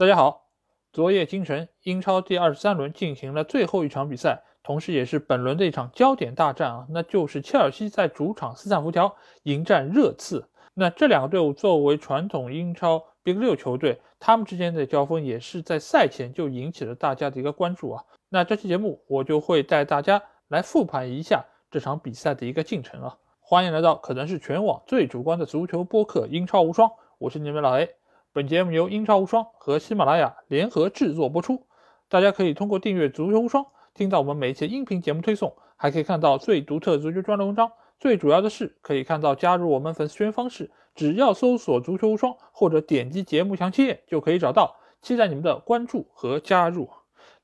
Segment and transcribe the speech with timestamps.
[0.00, 0.46] 大家好，
[0.94, 10.48] 昨夜今晨，英超第二十三轮进行了最后一场比赛，同时也是本轮的一场焦点大战啊，那就是切尔西在主场斯坦福桥迎战热刺。
[10.72, 18.02] 那这两个队伍作为传统英超 Big 六球队，他们之间的交锋也是在赛前就引起了大家的一个关注啊。
[18.30, 23.18] 那这期节目我就会带大家来复盘一下这场比赛的一个进程啊。
[23.38, 26.88] 欢迎来到可能是全网最主观的足球播客《英超无双》，
[27.18, 27.99] 我是你们老 A。
[28.32, 31.66] 本节目由英超无双和喜马拉雅联合制作播出。
[32.08, 37.72] 大家可以通过订阅足球无双，听到我们每一期音频节目推送，还可以看到最独特足球专栏文章。
[37.98, 44.76] 最主要的是，可以看到加入我们粉丝圈方式，只要搜索“足球无双”或者点击节目详情页就可以找到。
[45.02, 46.88] 期待你们的关注和加入。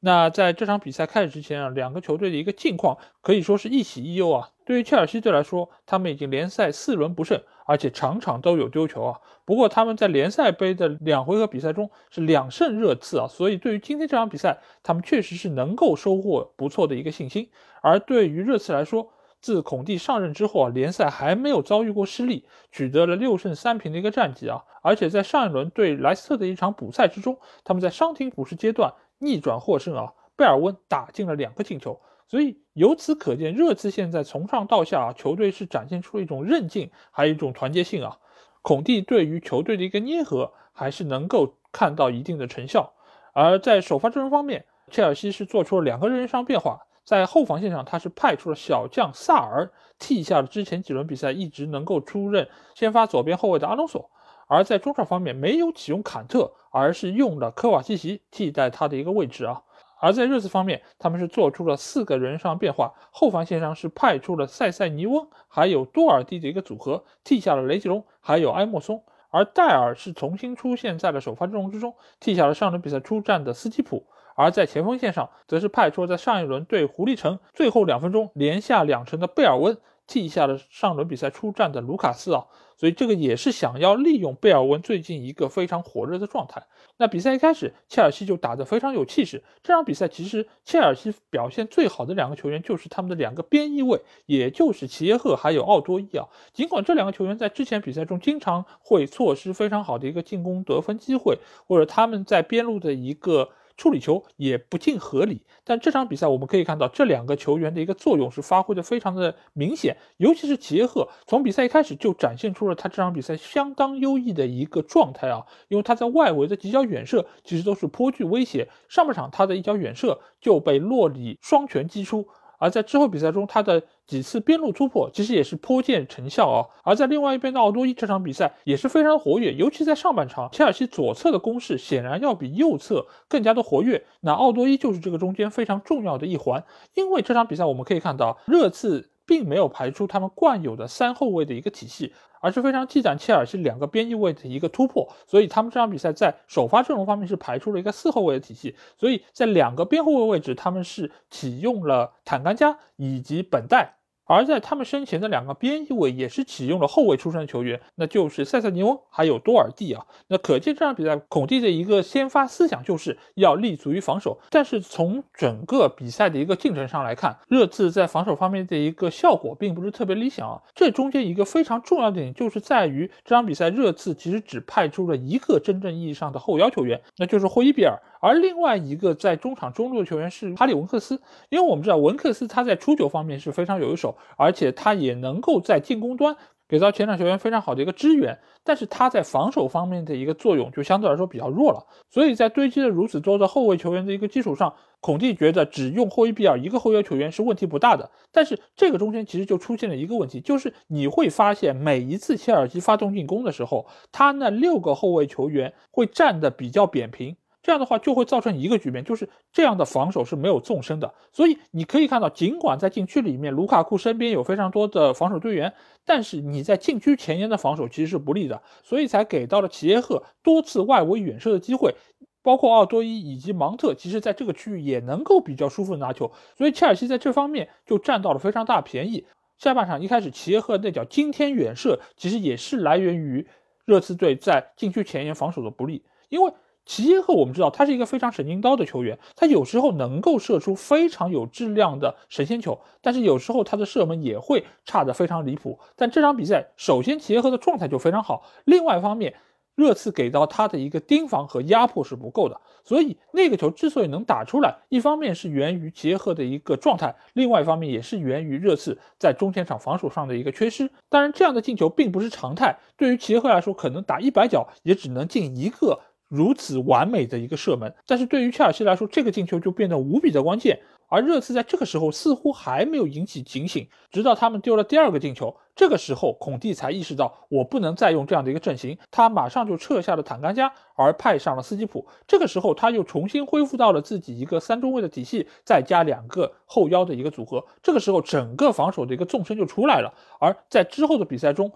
[0.00, 4.50] 那在这场比赛开始之前啊，两个球队的一个近况可以说是一喜一忧啊。
[4.64, 9.20] 对于切尔西队来说，他们已经联赛四轮不胜，而且场场都有丢球啊。
[9.44, 17.48] 不过他们在联赛杯的两回合比赛中是两胜热刺啊，所以对于今天这场比赛，他们确实是能够收获不错的一个信心。
[17.80, 24.64] 而对于热刺来说，自孔蒂上任之后啊，联赛还没有遭遇过失利，取得了六胜三平的一个战绩啊。
[24.82, 32.00] 而且在上一轮对莱斯特的一场补赛之中，他们在伤停补时阶段逆转获胜啊，贝尔温打进了两个进球。
[32.28, 38.18] 所以由此可见，热刺现在从上到下啊，球队是展现出了一种韧劲，还有一种团结性啊。
[38.62, 42.94] 孔蒂对于球队的一个捏合，还是能够看到一定的成效。
[43.32, 49.70] 而在首发阵容方面，切尔西是做出了两个人员上变化，在后防线上，他是派出了小将萨尔
[50.00, 54.10] 替下了之前几轮比赛一直能够出任先发左边后卫的阿隆索；
[54.46, 59.62] 而在中场方面，没有启用坎特，而是用了科瓦西奇替代他的一个位置啊。
[59.98, 79.78] 而在热刺方面，他们是做出了四个人上变化，后防线上是派出了塞塞尼翁还有多尔蒂的一个组合，替下了雷吉隆还有埃莫松，而戴尔是重新出现在了首发阵容之中，替下了上轮比赛出战的斯基普，而在前锋线上，则是派出了在上一轮对狐狸城最后两分钟连下两城的贝尔温。
[80.06, 82.44] 替下了上轮比赛出战的卢卡斯啊，
[82.76, 86.62] 所以这个也是想要利用贝尔温最近一个非常火热的状态。
[86.98, 89.42] 那比赛一开始，切尔西就打得非常有气势。
[89.62, 96.28] 这场比赛其实切尔西表现最好的两个球员就是他们的两个边翼位，也就是齐耶赫还有奥多伊啊。
[96.52, 103.50] 尽管这两个球员在之前比赛中经常会错失非常好的一个进攻得分机会，或者他们在边路的一个。
[103.76, 122.26] 处理球也不尽合理，但这场比赛我们可以看到这两个球员的一个作用是发挥的非常的明显，尤其是杰赫，从比赛一开始就展现出了他这场比赛相当优异的一个状态啊，因为他在外围的几脚远射其实都是颇具威胁，上半场他的一脚远射就被洛里双拳击出。
[122.58, 126.66] 而在之后比赛中，他的几次边路突破其实也是颇见成效啊。
[126.82, 134.04] 而在另外一边的奥多伊这场比赛也是非常活跃，尤其在上半场，切尔西左侧的攻势显然要比右侧更加的活跃。
[134.20, 139.10] 那奥多伊就是这个中间非常重要的一环，因为这场比赛我们可以看到热刺。
[139.28, 142.14] 并没有排出他们惯有的三后卫的一个体系，
[142.46, 153.96] 而是非常忌惮切尔西两个边翼位的一个突破，所以他们这场比赛在首发阵容方面是排出了一个四后卫的体系，所以在两个边后卫位置他们是启用了坦甘加以及本代。
[154.26, 160.04] 而在他们身前的两个边翼位也是启用了后卫出身的球员，那就是塞塞尼翁还有多尔蒂啊。
[160.28, 164.38] 那可见这场比赛孔蒂的一个先发思想就是要立足于防守。
[164.50, 170.60] 但是从整个比赛的一个进程上来看，热刺在防守方面的一个效果并不是特别理想啊。
[170.74, 177.96] 这中间一个非常重要的点就是在于这场比赛热刺其实只派出了一个真正意义上的后腰球员，那就是霍伊比尔。
[178.26, 186.36] 而另外一个在中场中路的球员是哈里文克斯，因为我们知道文克斯他在出球方面是非常有一手，而且他也能够在进攻端
[186.66, 191.86] 给到前场球员非常好的一个支援，但是他在防守方面的一个作用就相对来说比较弱了。
[192.10, 198.10] 所以在堆积了如此多的后卫球员的一个基础上，孔蒂觉得只用霍伊比尔一个后腰球员是问题不大的。
[198.32, 207.36] 但是这个中间其实就出现了一个问题，就是你会发现每一次切尔西发动进攻的时候，他那六个后卫球员会站的比较扁平。
[207.66, 211.12] 这样的话就会造成一个局面，就是这样的防守是没有纵深的。
[211.32, 215.74] 所以你可以看到，尽管在禁区里面，卢卡库身边有非常多的防守队员，
[216.04, 221.92] 但是你在禁区前沿的防守其实是不利的，所以才给到了齐耶赫多次外围远射的机会，
[222.40, 226.30] 包括奥多伊以及芒特，其实在这个区域也能够比较舒服的拿球。
[226.56, 229.26] 所以切尔西在这方面就占到了非常大便宜。
[229.58, 233.44] 下半场一开始，齐耶赫那脚惊天远射，其实也是来源于
[233.84, 236.52] 热刺队在禁区前沿防守的不利，因为。
[236.86, 245.78] 齐耶赫，我们知道他是一个非常神经刀的球员，他有时候能够射出非常有质量的神仙球，但是有时候他的射门也会差得非常离谱。
[245.96, 249.34] 但这场比赛，首先齐耶赫的状态就非常好，另外一方面，
[249.74, 260.88] 热刺给到他的一个盯防和压迫是不够的，所以那个球之所以能打出来，一方面是源于结合的一个状态，另外一方面也是源于热刺在中前场防守上的一个缺失。
[261.08, 270.80] 当然，这样的进球并不是常态，对于齐耶赫来说，可能打一百脚也只能进一个如此完美的一个射门，但是对于切尔西来说，这个进球就变得无比的关键。
[271.08, 282.04] 而热刺在这个时候似乎还没有引起警醒，直到他们丢了第二个进球，这个时候孔蒂才意识到我不能再用这样的一个阵型，他马上就撤下了坦甘加，而派上了斯基普。
[282.26, 287.64] 这个时候他又重新恢复到了自己一个三中卫的体系，再加两个后腰的一个组合。
[287.84, 290.12] 这个时候整个防守的一个纵深就出来了。
[290.40, 291.70] 而在之后的比赛中，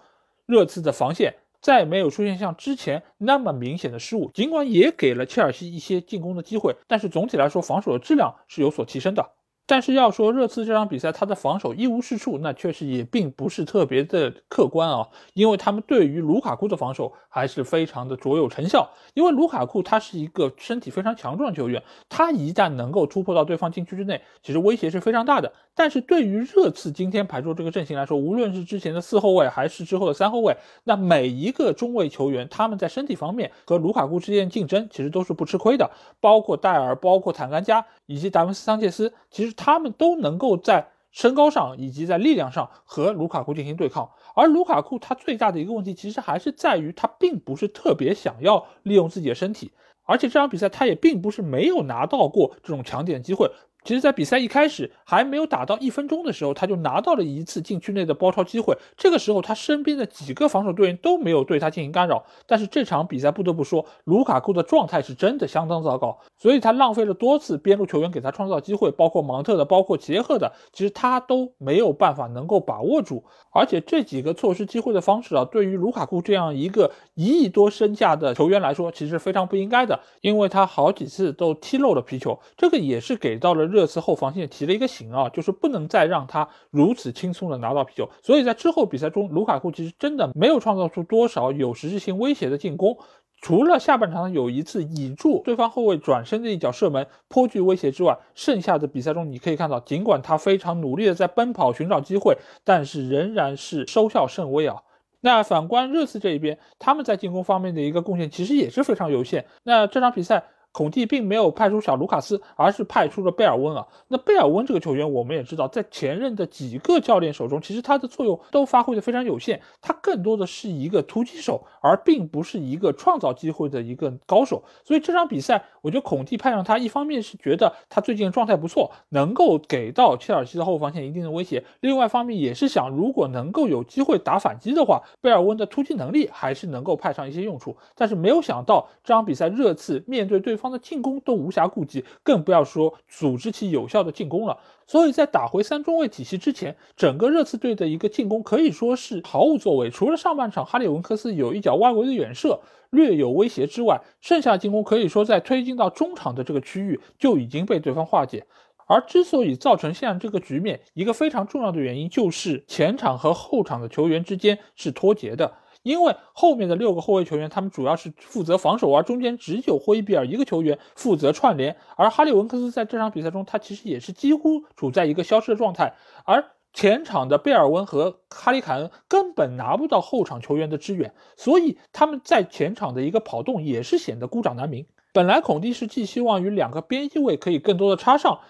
[0.47, 9.31] 热刺的防线再没有出现像之前那么明显的失误，尽管也给了切尔西一些进攻的机会，但是总体来说防守的质量是有所提升的。
[9.71, 18.91] 但是要说热刺这场比赛，他的防守一无是处，那确实也并不是特别的客观啊，因为他们对于卢卡库的防守还是非常的卓有成效。
[19.15, 25.53] 因为卢卡库他是一个身体非常强壮的球员，他一旦能够突破到对方禁区之内，其实威胁是非常大的。
[25.73, 30.53] 但是对于热刺今天排出这个阵型来说，无论是之前的四后卫还是之后的三后卫，
[30.83, 35.89] 那每一个中卫球员他们在身体方面和卢卡库之间的竞争，其实都是不吃亏的。
[36.19, 39.55] 包括戴尔，包括坦甘加以及达文斯桑切斯，其实。
[39.63, 49.71] 他们都能够在身高上以及在力量上和卢卡库进行对抗，而卢卡库他最大的一个问题其实还是在于他并不是特别想要利用自己的身体，
[50.05, 53.51] 而且这场比赛他也并不是没有拿到过这种抢点机会。
[53.83, 58.77] 其实，在比赛一开始还没有打到一分钟的时候，他就拿到了一次禁区内的包抄机会。
[58.97, 62.23] 这个时候，他身边的几个防守队员都没有对他进行干扰。
[62.47, 73.25] 但是这场比赛不得不说，卢卡库的状态是真的相当糟糕，所以他浪费了多次边路球员给他创造机会，包括芒特的，包括杰赫的，其实他都没有办法能够把握住。
[73.53, 83.70] 而且这几个错失机会的方式啊，对于卢卡库这样一个一亿多身价的球员来说，其实非常不应该的，因为他好几次都踢漏了皮球，这个也是给到了。
[83.71, 88.09] 热刺后防线提了一个醒啊，就是不能再让他如此轻松的拿到皮球。
[88.23, 92.99] 所以在之后比赛中，卢卡库其实真的没有创造出多少有实质性威胁的进攻，
[93.41, 104.77] 除了下半场有一次倚住对方后卫转身的一脚射门颇具威胁之外，剩下的比赛中你可以看到，尽管他非常努力的在奔跑寻找机会，但是仍然是收效甚微啊。
[105.21, 109.47] 那反观热刺这一边，他们在进攻方面的一个贡献其实也是非常有限。
[109.63, 110.45] 那这场比赛。
[110.73, 113.87] 孔蒂并没有派出小卢卡斯，而是派出了贝尔温啊。
[114.09, 119.61] 那贝尔温这个球员，我们也知道，在前任的几个教练手中，其实他的作用都发挥的非常有限。
[119.81, 124.63] 他更多的是一个突击手，而并不是一个创造机会的一个高手。
[124.85, 137.77] 所以这场比赛，我觉得孔蒂派上他，一方面是觉得他最近状态不错，能够给到切尔西的后防线一定的威胁；另外一方面也是想，如果能够有机会打反击的话，贝尔温的突击能力还是能够派上一些用处。
[137.97, 144.57] 但是没有想到这场比赛热刺面对对方的进攻都无暇顾及，更不要说组织起有效的进攻了。
[144.87, 149.91] 所以在打回三中卫体系之前，整个热刺队的一个进攻可以说是毫无作为。
[149.91, 152.61] 除了上半场哈里文克斯有一脚外围的远射
[152.91, 158.47] 略有威胁之外，剩下进攻可以说在推进到中场的这个区域就已经被对方化解。
[158.87, 165.53] 而之所以造成现在这个局面，一个非常重要的原因就是前场和后场的球员之间是脱节的。
[165.83, 171.77] 因为后面的六个后卫球员，他们主要是负责防守，而中间只有霍伊比尔一个球员负责串联。
[171.97, 175.95] 而哈利文克斯在这场比赛中，他其实也是几乎处在一个消失的状态。
[176.25, 184.87] 而前场的贝尔温和哈里凯恩根本拿不到后场球员的支援，所以他们在前场的一个跑动也是显得孤掌难鸣。
[185.13, 188.41] 本来孔蒂是寄希望于两个边翼位可以更多的插上。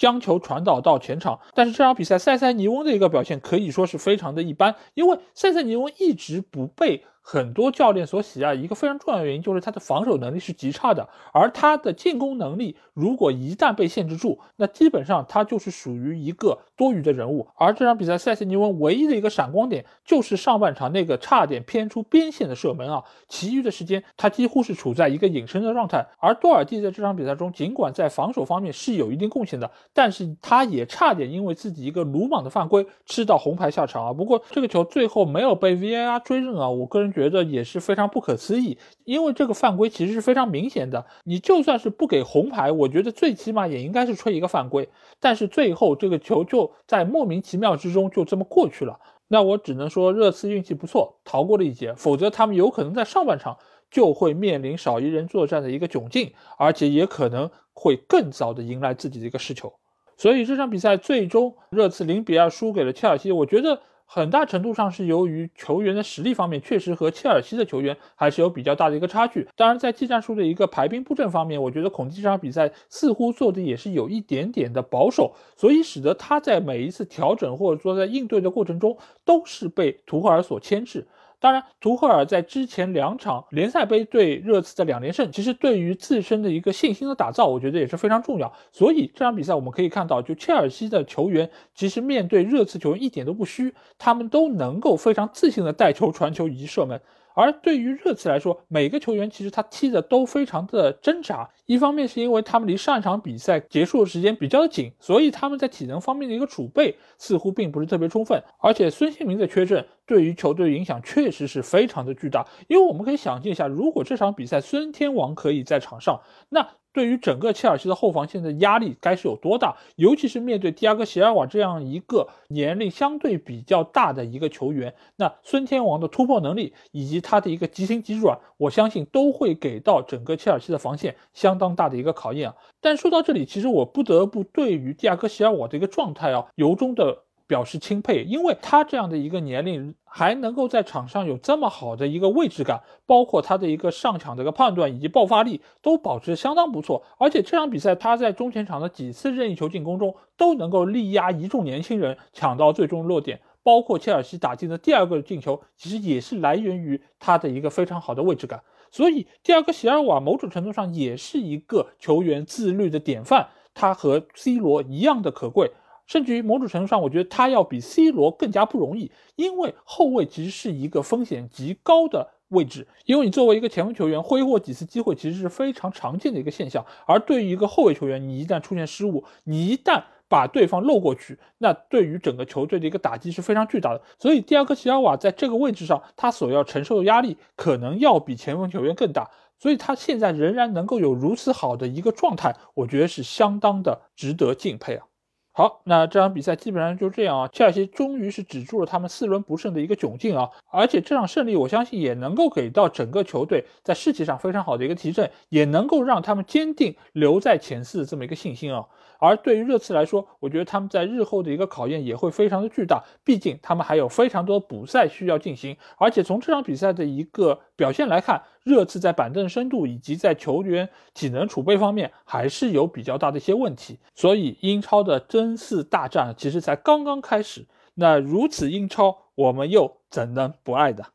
[0.00, 7.04] 将球传导到前场，但是这场比赛塞塞尼翁的一个表现可以说是非常的一般，因为塞塞尼翁一直不被。
[7.22, 17.46] 很多教练所喜爱一个非常重要的原因就是他的防守能力是极差的，而他的进攻能力如果一旦被限制住，那基本上他就是属于一个多余的人物。
[17.56, 26.06] 而这场比赛，塞斯尼翁唯一的一个闪光点就是上半场那个差点偏出边线的射门啊，其余的时间他几乎是处在一个隐身的状态。
[26.18, 34.12] 而多尔蒂在这场比赛中，尽管在防守方面是有一定贡献的，但是他也差点因为自己一个鲁莽的犯规吃到红牌下场啊。
[34.14, 37.10] 不过这个球最后没有被 VAR 追认啊，我个人。
[37.10, 41.04] 觉觉得也是非常不可思议，因为这个犯规其实是非常明显的。
[41.24, 44.88] 你就算是不给红牌，我觉得最起码也应该是吹一个犯规。
[45.20, 48.98] 但是最后这个球就在莫名其妙之中就这么过去了。
[49.28, 51.92] 那我只能说热刺运气不错，逃过了一劫。
[51.94, 53.58] 否则他们有可能在上半场
[53.90, 59.70] 就会面临少一人作战的一个窘境，而且也可能会更早的迎来自己的一个失球。
[60.16, 63.82] 所以这场比赛最终热刺零比二输给了切尔西，我觉得。
[64.12, 69.46] 很大程度上是由于球员的实力方面，确实和切尔西的球员还是有比较大的一个差距。
[69.54, 81.06] 当然，在技战术的一个排兵布阵方面，我觉得孔蒂这场比赛似乎做的也是有一点点的保守，所以使得他在每一次调整或者说在应对的过程中，都是被图赫尔所牵制。
[81.40, 88.52] 当然，图赫尔在之前两场联赛杯对热刺的两连胜，其实对于自身的一个信心的打造，我觉得也是非常重要。
[88.70, 97.00] 所以这场比赛我们可以看到，就切尔西的球员其实面对热刺球员一点都不虚，他们都能够非常自信的带球、传球以及射门。
[97.34, 101.48] 而对于热刺来说，每个球员其实他踢的都非常的挣扎。
[101.66, 108.42] 一方面是因为他们离上一场比赛结束的时间比较的紧，所以他们在体能方面的一个储备似乎并不是特别充分。
[108.58, 112.46] 而且孙兴民的缺阵对于球队影响确实是非常的巨大。
[112.68, 116.66] 因为我们可以想象一下，如果这场比赛孙天王可以在场上，那。
[116.92, 119.76] 对于整个切尔西的后防线的压力该是有多大？
[119.96, 132.56] 尤其是面对迪亚哥席尔瓦这样一个年龄相对比较大的一个球员，那孙天王的突破能力以及他的一个急停急转，我相信都会给到整个切尔西的防线相当大的一个考验啊。
[132.80, 137.24] 但说到这里，其实我不得不对于迪亚哥席尔瓦的一个状态啊，由衷的。
[137.50, 147.02] 表示钦佩，因为他这样的一个年龄还能够在场上有这么好的一个位置感，包括他的一个上抢的一个判断以及爆发力都保持相当不错。
[147.18, 158.62] 而且这场比赛他在中前场的几次任意球进攻中都能够力压一众年轻人抢到最终落点，包括切尔西打进的第二个进球，其实也是来源于他的一个非常好的位置感。
[158.92, 165.72] 所以第二个席尔瓦某种程度上也是一个球员自律的典范，他和 C 罗一样的可贵。
[166.10, 172.88] 甚至于某种程度上，我觉得他要比 C 罗更加不容易，因为后卫其实是一个风险极高的位置。
[173.04, 176.84] 因为你作为一个前锋球员，挥霍几次机会其实是非常常见的一个现象。
[177.06, 184.02] 而对于一个后卫球员，你一旦出现失误，你一旦把对方漏过去，那对于整个球队的一个打击是非常巨大的。
[184.18, 189.30] 所以，第二个席尔瓦在这个位置上，他所要承受的压力可能要比前锋球员更大。
[189.60, 195.06] 所以，他现在仍然能够有如此好的一个状态，我觉得是相当的值得敬佩啊。
[195.52, 197.48] 好，那这场比赛基本上就这样啊。
[197.52, 208.86] 切尔西终于是止住了他们四轮不胜的一个窘境啊，而且这场胜利，我相信也能够给到整个球队在士气上非常好的一个提振，也能够让他们坚定留在前四这么一个信心啊。
[209.18, 231.06] 而对于热刺来说，我觉得他们在日后的一个考验也会非常的巨大，毕竟他们还有非常多补赛需要进行，而且从这场比赛的一个表现来看，热刺在板凳深度以及在球员体能储备方面还是有比较大的一些问题，所以英超的争四大战其实才刚刚开始，那如此英超，我们又怎能不爱的？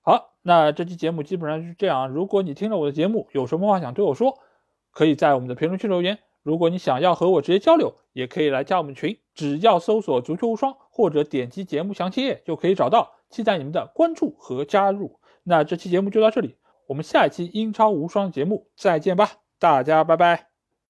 [0.00, 4.40] 好，那这期节目基本上就是这样，如果你听了我的节目，有什么话想对我说，
[4.90, 6.18] 可以在我们的评论区留言。
[6.42, 13.12] 如果你想要和我直接交流，也可以来加我们群，只要搜索“足球无双”或者点击节目详情页就可以找到。
[13.30, 15.20] 期待你们的关注和加入。
[15.44, 16.56] 那这期节目就到这里，
[16.88, 20.51] 我们下一期英超无双节目再见吧，大家拜拜。